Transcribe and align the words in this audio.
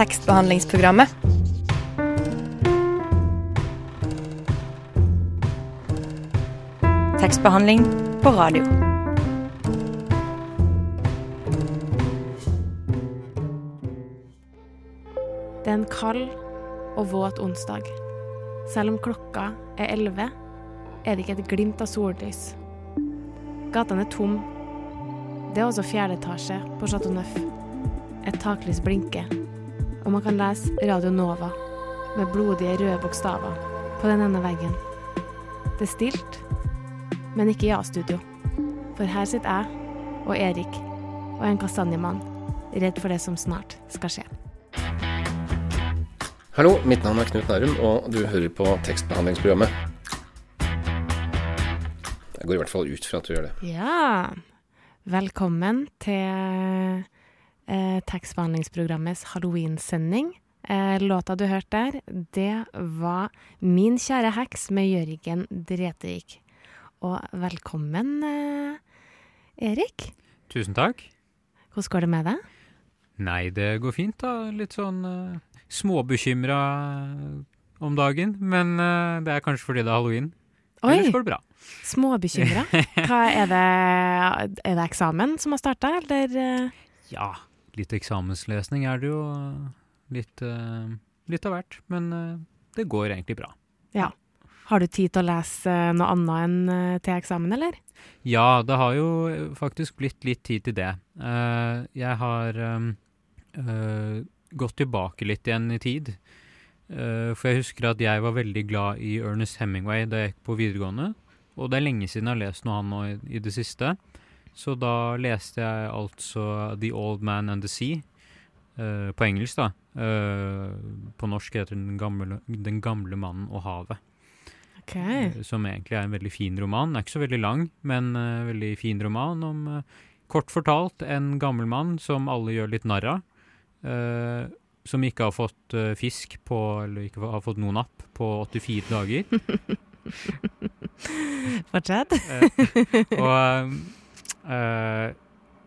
tekstbehandlingsprogrammet. 0.00 1.08
Tekstbehandling 7.20 7.84
på 8.22 8.30
radio. 8.30 8.64
Det 15.64 15.68
er 15.68 15.74
en 15.74 15.84
kald 15.84 16.30
og 16.96 17.10
våt 17.12 17.38
onsdag. 17.38 17.84
Selv 18.72 18.94
om 18.94 18.96
klokka 19.04 19.50
er 19.76 19.92
elleve, 19.92 20.30
er 21.04 21.12
det 21.12 21.26
ikke 21.26 21.36
et 21.42 21.52
glimt 21.52 21.84
av 21.84 21.90
sollys. 21.92 22.54
Gatene 23.76 24.08
er 24.08 24.10
tom. 24.16 24.40
Det 25.52 25.60
er 25.60 25.68
også 25.68 25.84
fjerde 25.84 26.16
etasje 26.16 26.56
på 26.80 26.88
Chateau 26.88 27.12
Neuf. 27.12 27.36
Et 28.24 28.40
taklys 28.40 28.80
blinker, 28.80 29.28
og 30.10 30.16
man 30.16 30.24
kan 30.24 30.38
lese 30.40 30.72
Radio 30.88 31.10
Nova 31.14 31.52
med 32.16 32.32
blodige 32.32 32.72
røde 32.80 32.96
bokstaver 32.98 33.52
på 34.00 34.08
den 34.10 34.24
ene 34.24 34.40
veggen. 34.42 34.72
Det 35.78 35.86
er 35.86 35.90
stilt, 35.92 36.38
men 37.38 37.52
ikke 37.52 37.68
i 37.68 37.70
A-studio. 37.76 38.16
For 38.98 39.06
her 39.06 39.28
sitter 39.30 39.60
jeg 39.60 39.68
og 40.26 40.34
Erik 40.34 40.80
og 41.36 41.44
en 41.46 41.60
kastanjemann, 41.62 42.18
redd 42.74 42.98
for 42.98 43.14
det 43.14 43.20
som 43.22 43.36
snart 43.38 43.76
skal 43.94 44.10
skje. 44.16 44.24
Hallo, 46.58 46.74
mitt 46.82 47.06
navn 47.06 47.22
er 47.22 47.30
Knut 47.30 47.46
Nærum, 47.46 47.78
og 47.78 48.10
du 48.10 48.24
hører 48.26 48.50
på 48.50 48.66
tekstbehandlingsprogrammet. 48.90 49.70
Jeg 52.34 52.50
går 52.50 52.58
i 52.58 52.60
hvert 52.64 52.74
fall 52.74 52.90
ut 52.90 53.06
fra 53.06 53.22
at 53.22 53.30
du 53.30 53.36
gjør 53.36 53.46
det. 53.46 53.54
Ja. 53.70 54.26
Velkommen 55.06 55.86
til 56.02 57.06
eh, 57.70 58.00
tekstbehandlingsprogrammets 58.10 59.22
halloween-sending. 59.32 60.32
Eh, 60.68 60.98
låta 61.00 61.36
du 61.38 61.46
hørte 61.48 61.70
der, 61.70 62.00
det 62.36 62.66
var 62.74 63.30
Min 63.64 63.96
kjære 63.96 64.34
heks 64.36 64.68
med 64.74 64.90
Jørgen 64.90 65.46
Dretevik. 65.48 66.40
Og 67.00 67.22
velkommen, 67.32 68.18
eh, 68.26 69.70
Erik. 69.70 70.10
Tusen 70.52 70.74
takk. 70.76 71.00
Hvordan 71.72 71.90
går 71.94 72.00
det 72.00 72.08
med 72.10 72.26
deg? 72.26 72.42
Nei, 73.20 73.50
det 73.50 73.70
går 73.80 73.92
fint, 73.94 74.16
da. 74.18 74.50
Litt 74.50 74.72
sånn 74.74 75.04
uh, 75.04 75.36
småbekymra 75.68 76.56
om 77.84 77.96
dagen. 77.98 78.32
Men 78.40 78.74
uh, 78.80 79.20
det 79.24 79.34
er 79.36 79.44
kanskje 79.44 79.66
fordi 79.68 79.84
det 79.84 79.92
er 79.92 79.98
halloween. 79.98 80.30
Oi, 80.82 80.94
Ellers 80.96 81.12
går 81.12 81.22
det 81.24 81.28
bra. 81.28 81.38
småbekymra. 81.84 82.64
Er 82.96 83.52
Er 83.52 84.48
det 84.48 84.84
eksamen 84.86 85.36
som 85.38 85.52
har 85.52 85.60
starta, 85.60 85.92
eller? 86.00 86.32
eh? 86.32 86.70
Ja, 87.12 87.34
litt 87.78 87.92
eksamenslesning 87.96 88.86
er 88.90 89.02
det 89.02 89.12
jo. 89.12 89.20
Litt, 90.10 90.42
uh, 90.42 90.90
litt 91.30 91.46
av 91.46 91.54
hvert. 91.54 91.78
Men 91.92 92.10
uh, 92.14 92.40
det 92.78 92.88
går 92.90 93.12
egentlig 93.14 93.38
bra. 93.42 93.52
Ja. 93.96 94.10
Har 94.70 94.78
du 94.78 94.86
tid 94.86 95.10
til 95.10 95.24
å 95.24 95.26
lese 95.32 95.70
eh, 95.70 95.92
noe 95.98 96.12
annet 96.14 96.44
enn 96.44 96.58
eh, 96.70 96.98
til 97.02 97.16
eksamen, 97.16 97.54
eller? 97.56 97.74
Ja, 98.22 98.62
det 98.62 98.76
har 98.78 98.94
jo 98.94 99.08
faktisk 99.58 99.96
blitt 99.98 100.22
litt 100.26 100.44
tid 100.46 100.68
til 100.68 100.76
det. 100.78 100.92
Uh, 101.18 101.82
jeg 101.98 102.14
har 102.20 102.60
um, 102.78 102.92
eh, 103.58 104.20
gått 104.54 104.76
tilbake 104.78 105.26
litt 105.26 105.50
igjen 105.50 105.66
i 105.74 105.80
tid. 105.82 106.12
Eh, 106.90 107.32
for 107.34 107.50
jeg 107.50 107.64
husker 107.64 107.90
at 107.90 108.02
jeg 108.02 108.22
var 108.22 108.36
veldig 108.38 108.64
glad 108.70 109.02
i 109.02 109.16
Ernest 109.18 109.58
Hemingway 109.58 110.06
da 110.10 110.22
jeg 110.22 110.32
gikk 110.32 110.40
på 110.46 110.58
videregående. 110.62 111.10
Og 111.58 111.70
det 111.70 111.80
er 111.80 111.86
lenge 111.88 112.08
siden 112.08 112.30
jeg 112.30 112.38
har 112.38 112.42
lest 112.44 112.66
noe 112.66 112.78
av 112.78 112.84
han 112.84 112.94
nå 112.94 113.02
i, 113.08 113.18
i 113.38 113.42
det 113.42 113.52
siste. 113.58 113.96
Så 114.56 114.74
da 114.78 115.16
leste 115.20 115.62
jeg 115.62 115.90
altså 115.90 116.76
The 116.80 116.92
Old 116.92 117.24
Man 117.24 117.48
and 117.48 117.64
the 117.64 117.70
Sea. 117.70 118.00
Uh, 118.80 119.10
på 119.12 119.26
engelsk, 119.26 119.58
da. 119.58 119.72
Uh, 119.98 120.70
på 121.18 121.26
norsk 121.28 121.54
heter 121.58 121.76
den 121.76 121.98
gamle, 122.00 122.38
den 122.46 122.80
gamle 122.84 123.16
mannen 123.18 123.48
og 123.50 123.64
havet. 123.66 123.98
Okay. 124.84 125.32
Uh, 125.34 125.42
Som 125.46 125.66
egentlig 125.68 125.98
er 125.98 126.04
en 126.06 126.14
veldig 126.14 126.32
fin 126.32 126.56
roman. 126.60 126.92
Den 126.92 127.00
er 127.00 127.04
ikke 127.04 127.18
så 127.18 127.24
veldig 127.24 127.42
lang, 127.42 127.66
men 127.82 128.12
veldig 128.48 128.72
fin 128.80 129.02
roman 129.02 129.44
om 129.44 129.66
kort 130.30 130.50
fortalt 130.54 131.02
en 131.02 131.38
gammel 131.42 131.66
mann 131.66 131.98
som 131.98 132.28
alle 132.30 132.52
gjør 132.54 132.70
litt 132.70 132.84
narr 132.86 133.04
av. 133.16 133.20
som 134.86 135.04
ikke 135.04 135.24
har 135.24 135.32
fått 135.32 135.74
fisk 135.96 136.38
på 136.44 136.84
Eller 136.84 137.02
ikke 137.08 137.20
har 137.20 137.40
fått 137.40 137.58
noen 137.58 137.74
napp 137.80 138.02
på 138.14 138.46
84 138.46 138.90
dager. 138.90 139.24
Fortsett. 141.72 142.12
Og 143.18 143.74
eh, 144.46 145.16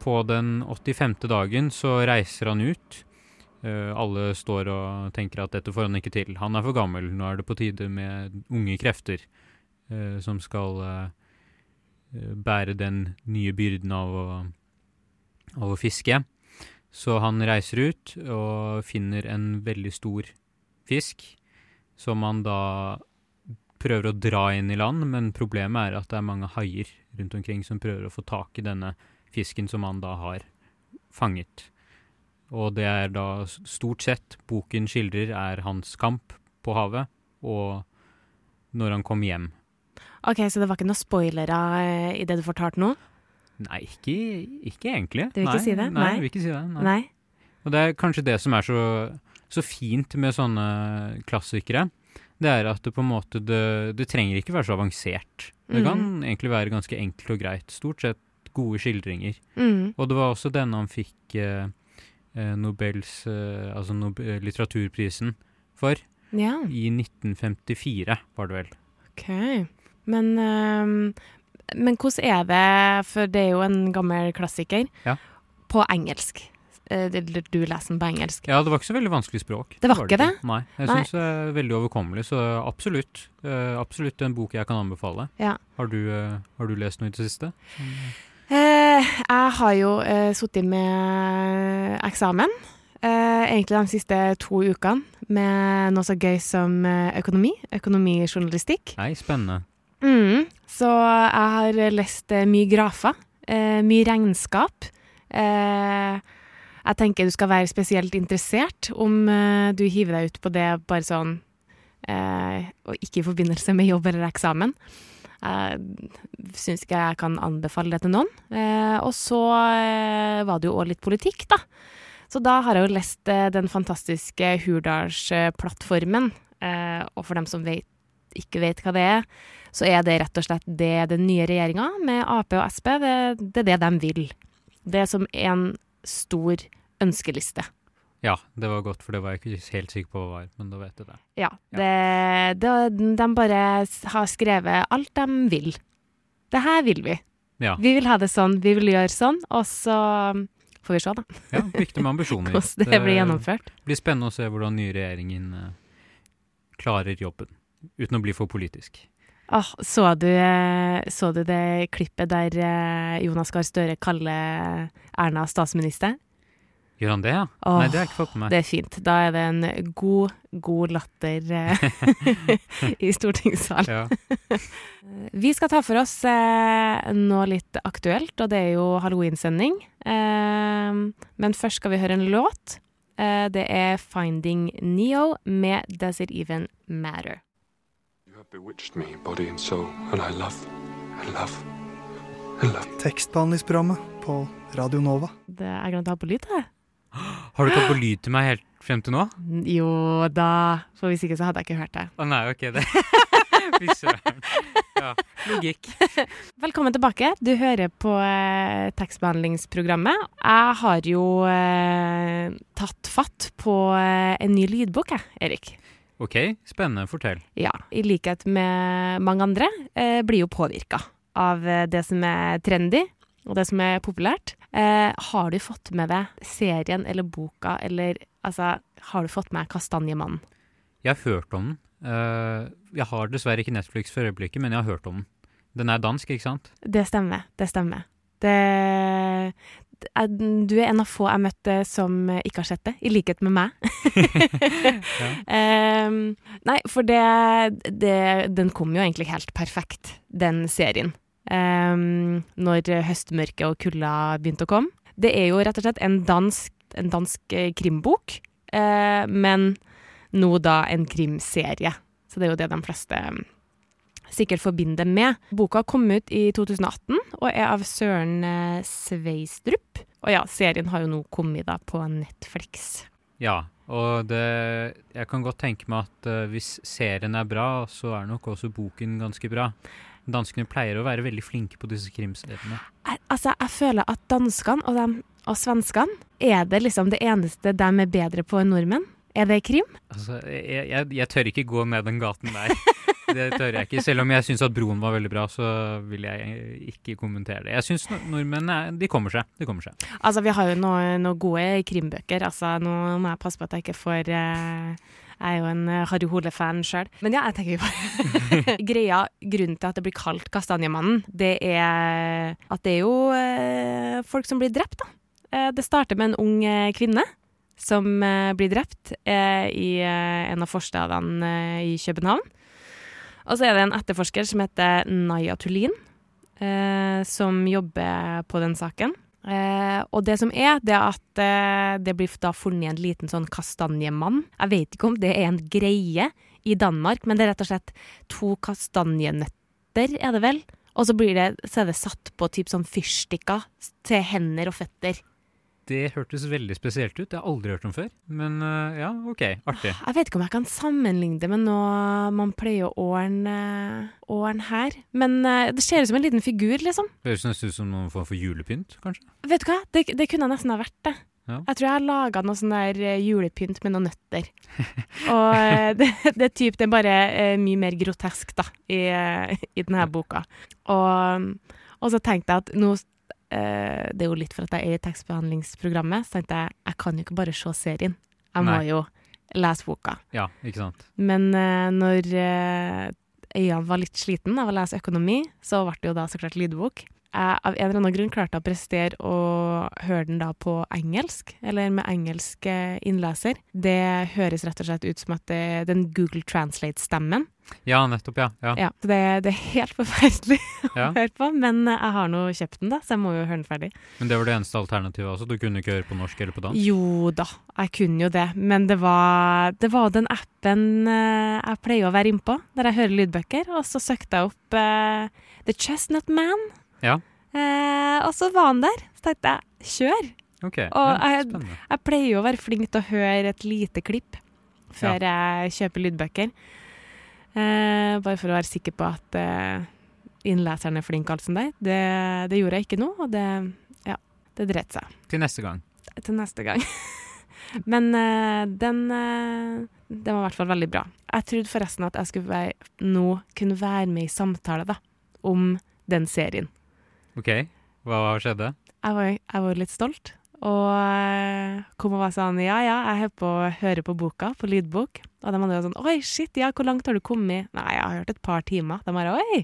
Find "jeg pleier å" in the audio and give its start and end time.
411.63-412.13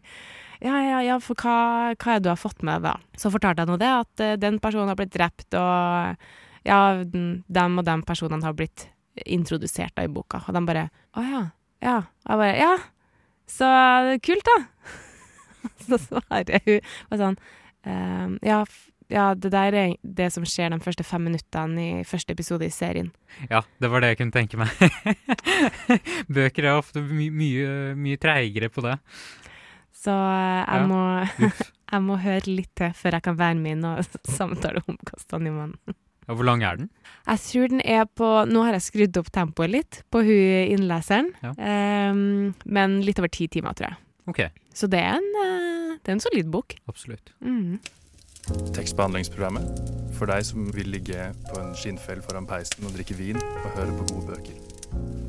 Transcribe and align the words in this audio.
Ja, 0.59 0.75
ja, 0.83 0.99
ja, 1.05 1.15
for 1.23 1.39
hva, 1.39 1.55
hva 1.95 2.15
er 2.15 2.19
det 2.19 2.27
du 2.27 2.33
har 2.33 2.39
fått 2.39 2.65
med, 2.67 2.83
da? 2.83 2.97
Så 3.15 3.31
fortalte 3.31 3.63
jeg 3.63 3.71
nå 3.71 3.77
det, 3.79 3.91
at 4.01 4.23
eh, 4.25 4.35
den 4.41 4.59
personen 4.59 4.91
har 4.91 4.97
blitt 4.99 5.13
drept, 5.13 5.55
og 5.55 6.67
ja, 6.67 6.79
dem 7.07 7.77
og 7.79 7.85
dem 7.88 8.03
personene 8.03 8.43
har 8.43 8.57
blitt 8.57 8.89
introdusert 9.23 9.95
da 9.95 10.03
i 10.03 10.11
boka. 10.11 10.41
Og 10.47 10.55
de 10.55 10.63
bare 10.67 10.89
Å 11.15 11.23
ja. 11.23 11.43
Ja. 11.83 11.95
Og 12.27 12.33
jeg 12.33 12.41
bare 12.43 12.57
Ja, 12.59 12.73
så 13.49 13.69
kult, 14.25 14.51
da. 14.51 14.57
så 15.88 16.01
svarer 16.09 16.59
hun 16.65 16.91
bare 17.09 17.21
sånn 17.23 17.39
ehm, 17.86 18.38
ja, 18.43 18.63
ja, 19.09 19.33
det 19.33 19.50
der 19.51 19.74
er 19.74 19.93
det 20.03 20.27
som 20.33 20.43
skjer 20.45 20.69
de 20.69 20.79
første 20.83 21.03
fem 21.03 21.24
minuttene 21.25 21.86
i 22.01 22.03
første 22.05 22.31
episode 22.36 22.65
i 22.67 22.69
serien. 22.74 23.12
Ja, 23.50 23.62
det 23.81 23.89
var 23.89 24.01
det 24.01 24.12
jeg 24.13 24.19
kunne 24.21 24.36
tenke 24.36 24.57
meg. 24.57 24.69
Bøker 26.29 26.67
er 26.69 26.77
ofte 26.77 27.01
my 27.01 27.29
mye, 27.33 27.71
mye 27.98 28.19
treigere 28.21 28.69
på 28.74 28.83
det. 28.86 28.98
Så 30.00 30.13
eh, 30.13 30.62
jeg, 30.62 30.83
Ja. 30.83 30.86
må, 30.88 31.00
jeg 31.93 32.01
må 32.05 32.19
høre 32.21 32.53
litt 32.53 32.71
til 32.77 32.93
før 32.95 33.17
jeg 33.17 33.25
kan 33.25 33.39
være 33.39 33.57
med 33.59 33.77
inn 33.77 33.88
og 33.89 34.05
samtale 34.29 34.83
om 34.88 35.00
Kastanjemannen. 35.09 35.98
Ja, 36.29 36.36
hvor 36.38 36.45
lang 36.45 36.62
er 36.62 36.77
den? 36.77 36.91
Jeg 37.25 37.41
tror 37.41 37.71
den 37.71 37.81
er 37.81 38.03
på 38.05 38.27
Nå 38.45 38.62
har 38.67 38.75
jeg 38.77 38.83
skrudd 38.86 39.17
opp 39.17 39.31
tempoet 39.33 39.71
litt 39.74 40.03
på 40.13 40.21
hun 40.21 40.69
innleseren, 40.77 41.31
Ja. 41.41 41.55
um, 42.13 42.53
men 42.69 43.00
litt 43.01 43.17
over 43.17 43.31
ti 43.33 43.48
timer, 43.50 43.74
tror 43.74 43.89
jeg. 43.89 43.98
Okay. 44.29 44.50
Så 44.77 44.86
det 44.93 45.00
er 45.01 45.17
en, 45.17 45.25
eh, 45.41 45.78
det 46.03 46.12
er 46.13 46.18
en 46.18 46.24
solid 46.24 46.51
bok. 46.51 46.75
absolutt. 46.88 47.34
Mm. 47.41 47.79
Tekstbehandlingsprogrammet 48.74 49.82
for 50.18 50.32
deg 50.32 50.46
som 50.48 50.70
vil 50.74 50.89
ligge 50.89 51.29
på 51.50 51.60
en 51.62 51.75
skinnfell 51.77 52.22
foran 52.25 52.48
peisen 52.50 52.88
og 52.88 52.96
drikke 52.96 53.18
vin 53.20 53.38
og 53.39 53.70
høre 53.77 53.98
på 54.00 54.08
gode 54.13 54.32
bøker. 54.32 54.56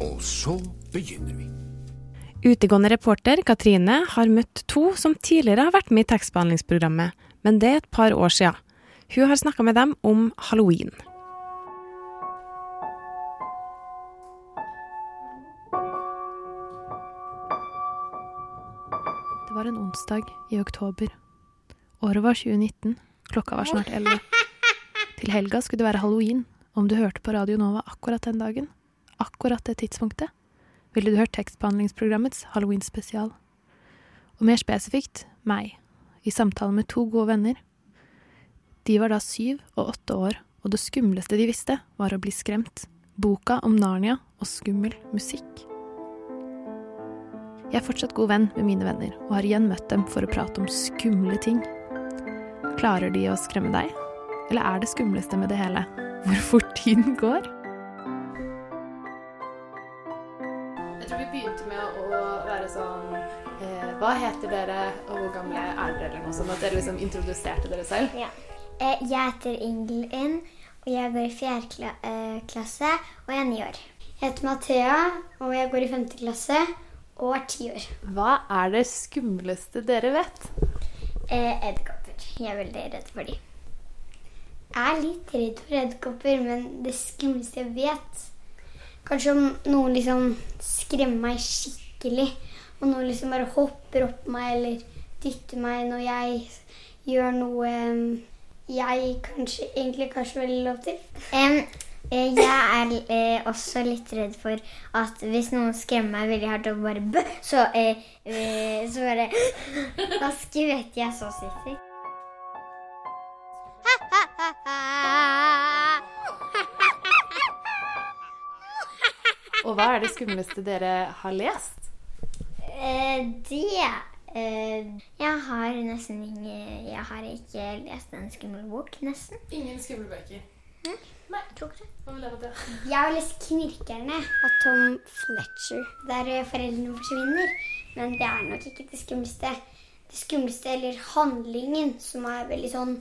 Og 0.07 0.23
så 0.25 0.57
begynner 0.95 1.37
vi. 1.37 1.51
Utegående 2.41 2.89
reporter 2.89 3.43
Katrine 3.45 3.99
har 4.09 4.33
møtt 4.33 4.63
to 4.71 4.95
som 4.97 5.13
tidligere 5.21 5.67
har 5.69 5.75
vært 5.77 5.93
med 5.93 6.07
i 6.07 6.11
tekstbehandlingsprogrammet, 6.15 7.13
men 7.45 7.61
det 7.61 7.69
er 7.69 7.83
et 7.83 7.91
par 7.93 8.17
år 8.17 8.33
siden. 8.33 8.57
Hun 9.11 9.29
har 9.29 9.37
snakka 9.37 9.67
med 9.67 9.77
dem 9.77 9.97
om 10.07 10.31
halloween. 10.49 10.95
Det 19.51 19.55
var 19.55 19.65
en 19.65 19.79
onsdag 19.79 20.23
i 20.51 20.61
oktober. 20.61 21.09
Året 22.01 22.23
var 22.23 22.35
2019. 22.35 22.95
Klokka 23.23 23.57
var 23.57 23.65
snart 23.67 23.89
elleve. 23.91 24.21
Til 25.19 25.33
helga 25.35 25.59
skulle 25.59 25.81
det 25.81 25.89
være 25.89 26.03
halloween. 26.05 26.45
Om 26.79 26.87
du 26.87 26.95
hørte 26.95 27.19
på 27.19 27.33
Radio 27.35 27.57
Nova 27.59 27.83
akkurat 27.83 28.23
den 28.23 28.39
dagen, 28.39 28.69
akkurat 29.19 29.65
det 29.67 29.81
tidspunktet, 29.83 30.31
ville 30.95 31.11
du 31.11 31.19
hørt 31.19 31.35
tekstbehandlingsprogrammets 31.35 32.45
halloween-spesial. 32.55 33.33
Og 34.39 34.47
mer 34.47 34.63
spesifikt 34.63 35.25
meg, 35.43 35.75
i 36.23 36.31
samtale 36.31 36.71
med 36.71 36.87
to 36.87 37.09
gode 37.11 37.33
venner. 37.33 37.59
De 38.87 39.01
var 39.03 39.11
da 39.11 39.19
syv 39.19 39.59
og 39.75 39.97
åtte 39.97 40.15
år, 40.15 40.39
og 40.63 40.71
det 40.71 40.79
skumleste 40.79 41.35
de 41.35 41.51
visste, 41.51 41.81
var 41.99 42.15
å 42.15 42.23
bli 42.23 42.31
skremt. 42.31 42.87
Boka 43.19 43.59
om 43.67 43.75
Narnia 43.75 44.21
og 44.39 44.47
skummel 44.47 44.95
musikk. 45.11 45.67
Jeg 47.71 47.79
er 47.79 47.87
fortsatt 47.87 48.15
god 48.19 48.31
venn 48.33 48.49
med 48.57 48.67
mine 48.67 48.87
venner, 48.87 49.13
og 49.29 49.37
har 49.37 49.47
igjen 49.47 49.69
møtt 49.71 49.87
dem 49.93 50.03
for 50.11 50.27
å 50.27 50.31
prate 50.31 50.59
om 50.63 50.67
skumle 50.71 51.37
ting. 51.43 51.61
Klarer 52.81 53.13
de 53.15 53.27
å 53.31 53.37
skremme 53.39 53.71
deg? 53.75 53.93
Eller 54.51 54.67
er 54.67 54.83
det 54.83 54.89
skumleste 54.91 55.39
med 55.39 55.53
det 55.53 55.59
hele 55.61 55.85
hvor 56.25 56.41
fort 56.49 56.73
tiden 56.79 57.15
går? 57.21 57.47
Jeg 60.99 61.07
tror 61.07 61.23
vi 61.23 61.29
begynte 61.37 61.69
med 61.71 62.01
å 62.03 62.25
være 62.49 62.67
sånn 62.71 63.15
eh, 63.15 63.87
Hva 64.03 64.11
heter 64.19 64.51
dere, 64.53 64.81
og 65.07 65.15
hvor 65.23 65.31
gamle 65.39 65.63
er 65.63 65.95
dere? 65.95 66.11
eller 66.11 66.27
noe 66.27 66.35
sånt, 66.37 66.51
At 66.55 66.63
dere 66.65 66.79
liksom 66.81 66.99
introduserte 67.03 67.71
dere 67.71 67.87
selv. 67.87 68.19
Ja. 68.19 68.29
Eh, 68.83 68.99
Jeg 69.07 69.31
heter 69.31 69.57
Ingelin, 69.63 70.41
og 70.83 70.91
jeg 70.97 71.15
går 71.15 71.27
i 71.29 71.33
fjerde 71.39 71.71
kla 71.77 71.95
eh, 72.11 72.39
klasse, 72.51 72.91
og 73.27 73.35
jeg 73.35 73.45
er 73.45 73.51
ni 73.55 73.63
år. 73.65 73.81
Jeg 74.21 74.23
heter 74.27 74.47
Mathea, 74.51 74.99
og 75.41 75.55
jeg 75.57 75.71
går 75.73 75.87
i 75.87 75.91
femte 75.95 76.19
klasse 76.21 76.59
og 77.21 77.47
tiår. 77.51 77.87
Hva 78.17 78.41
er 78.63 78.73
det 78.75 78.87
skumleste 78.89 79.85
dere 79.87 80.13
vet? 80.17 80.51
Eh, 81.31 81.55
Edderkopper. 81.55 82.27
Jeg 82.41 82.51
er 82.53 82.61
veldig 82.61 82.85
redd 82.95 83.09
for 83.13 83.29
dem. 83.29 83.47
Jeg 84.71 84.87
er 84.87 85.01
litt 85.03 85.33
redd 85.35 85.61
for 85.65 85.77
edderkopper, 85.81 86.43
men 86.47 86.67
det 86.85 86.93
skumleste 86.95 87.65
jeg 87.65 87.73
vet 87.75 88.27
Kanskje 89.09 89.33
om 89.35 89.47
noen 89.67 89.97
liksom 89.97 90.35
skremmer 90.63 91.25
meg 91.25 91.41
skikkelig, 91.43 92.29
og 92.79 92.93
noen 92.93 93.09
liksom 93.09 93.33
bare 93.35 93.49
hopper 93.57 94.05
opp 94.07 94.29
meg 94.31 94.51
eller 94.55 94.85
dytter 95.25 95.59
meg 95.65 95.89
når 95.89 96.05
jeg 96.05 96.37
gjør 97.09 97.35
noe 97.41 97.73
jeg 98.71 99.17
kanskje 99.25 99.67
egentlig 99.73 100.11
kanskje 100.13 100.45
veldig 100.45 100.61
lov 100.69 100.79
til. 100.85 101.01
Jeg 102.11 102.35
er 102.43 102.95
eh, 103.07 103.43
også 103.47 103.85
litt 103.87 104.11
redd 104.17 104.35
for 104.39 104.59
at 104.99 105.23
hvis 105.23 105.53
noen 105.55 105.75
skremmer 105.77 106.17
meg 106.17 106.33
veldig 106.35 106.49
hardt 106.51 106.67
og 106.73 106.83
bare 106.83 107.05
bø, 107.15 107.23
så, 107.43 107.69
eh, 107.75 108.03
eh, 108.25 108.83
så 108.91 109.07
bare 109.07 109.29
Da 110.21 110.33
skvetter 110.41 111.05
jeg 111.05 111.15
så 111.15 111.31
sykt. 111.39 111.79
Og 119.65 119.75
hva 119.77 119.91
er 119.95 120.03
det 120.03 120.11
skumleste 120.11 120.65
dere 120.67 120.95
har 121.23 121.35
lest? 121.37 121.91
Eh, 122.81 123.27
det 123.47 123.67
eh, 124.35 124.87
Jeg 125.21 125.43
har 125.47 125.83
nesten 125.85 126.23
ingen 126.25 126.89
Jeg 126.89 127.05
har 127.11 127.27
ikke 127.29 127.67
lest 127.85 128.15
en 128.17 128.31
skummel 128.33 128.65
bok, 128.71 128.97
nesten. 129.05 129.39
Ingen 129.53 129.79
skumle 129.79 130.09
bøker. 130.09 130.41
Nei, 131.31 131.43
tror 131.55 131.71
ikke 131.71 131.85
det. 131.85 131.91
Hva 132.05 132.15
vil 132.15 132.25
dere 132.25 132.39
til? 132.43 132.79
Jeg 132.91 132.99
har 132.99 133.13
lest 133.15 133.45
'Knirkerne' 133.45 134.23
av 134.47 134.55
Tom 134.63 134.97
Fletcher, 135.19 135.85
der 136.09 136.31
eh, 136.33 136.47
foreldrene 136.53 136.97
forsvinner. 136.97 137.53
Men 137.97 138.17
det 138.19 138.27
er 138.27 138.49
nok 138.49 138.67
ikke 138.67 138.89
det 138.91 138.99
skumleste. 138.99 139.53
Det 140.11 140.19
skumleste, 140.19 140.73
eller 140.75 140.99
handlingen, 141.15 141.95
som 142.03 142.27
er 142.27 142.49
veldig 142.51 142.71
sånn 142.73 142.97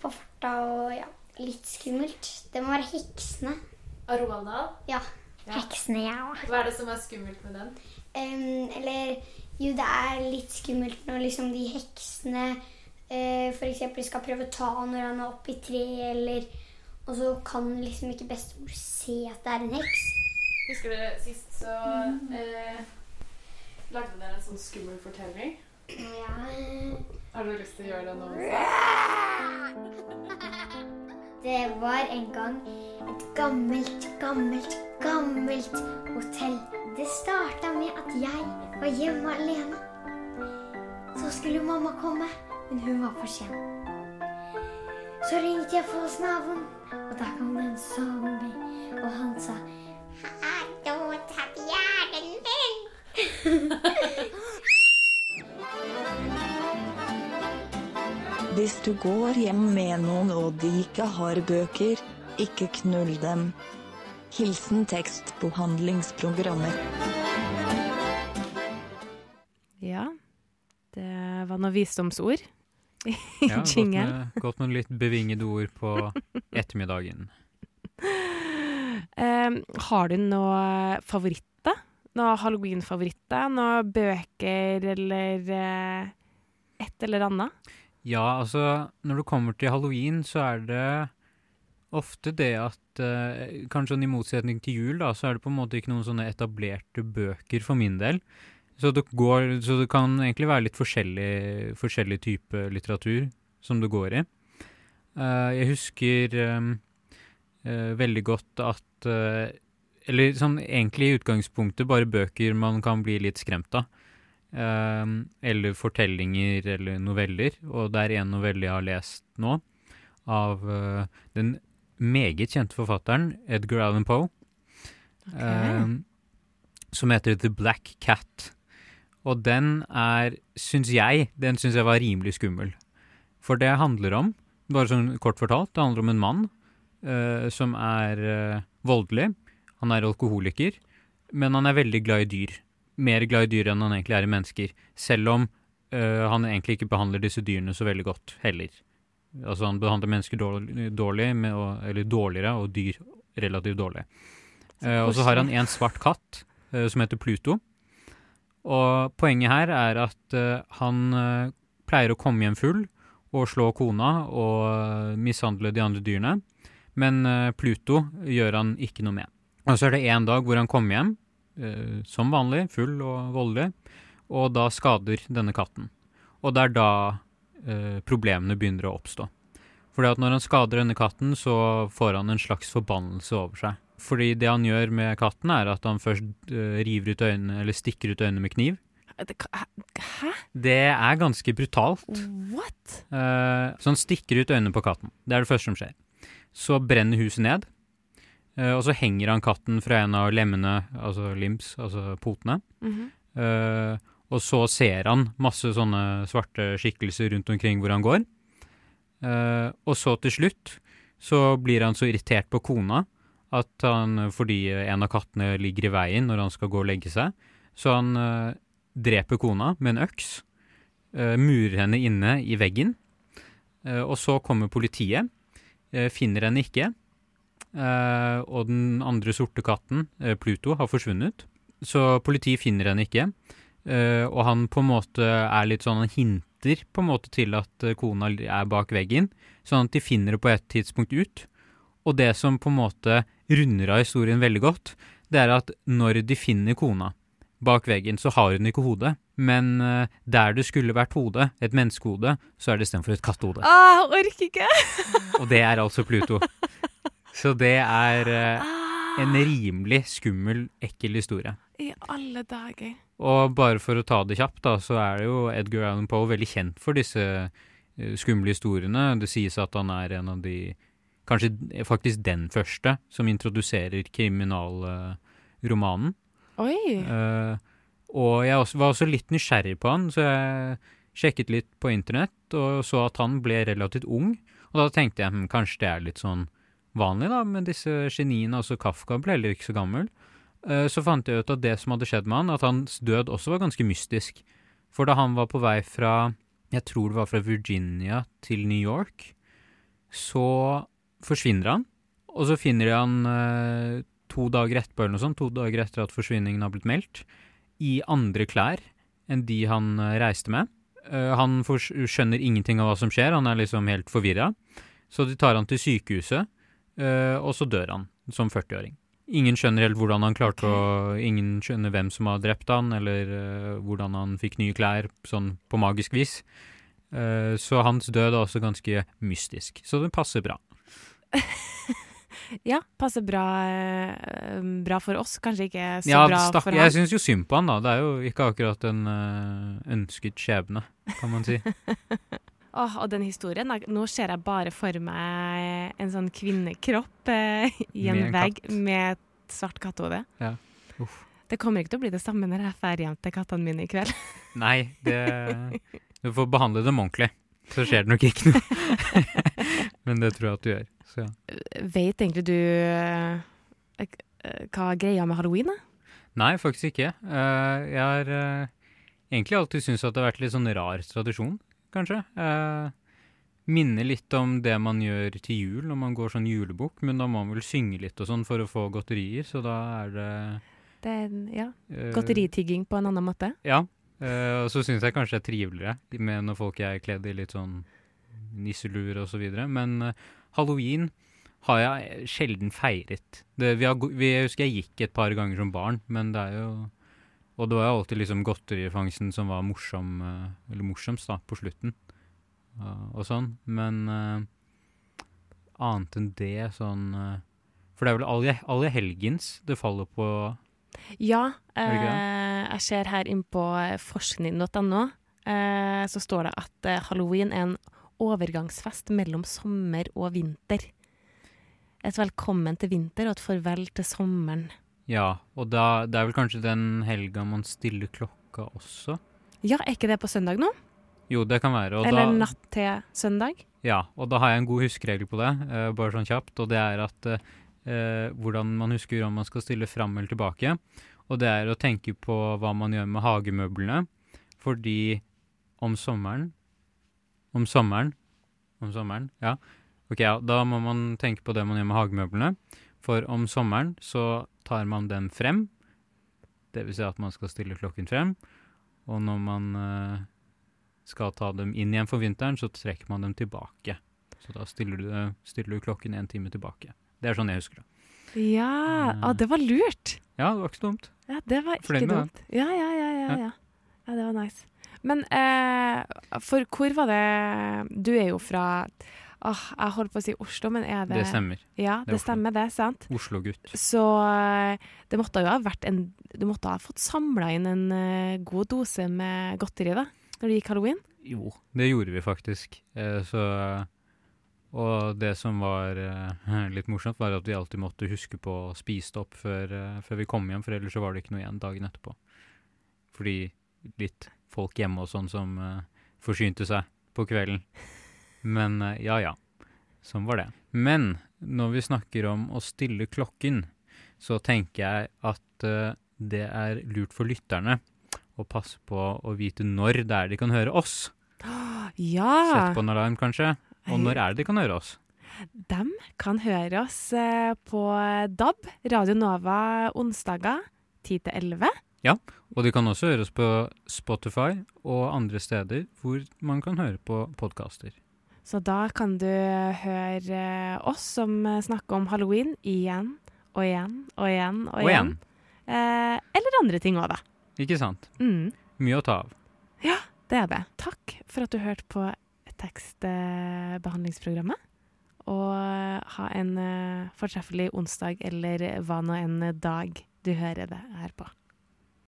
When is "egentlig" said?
100.20-100.48, 110.62-111.06, 143.98-144.16, 146.46-146.78, 362.22-362.44, 369.32-369.58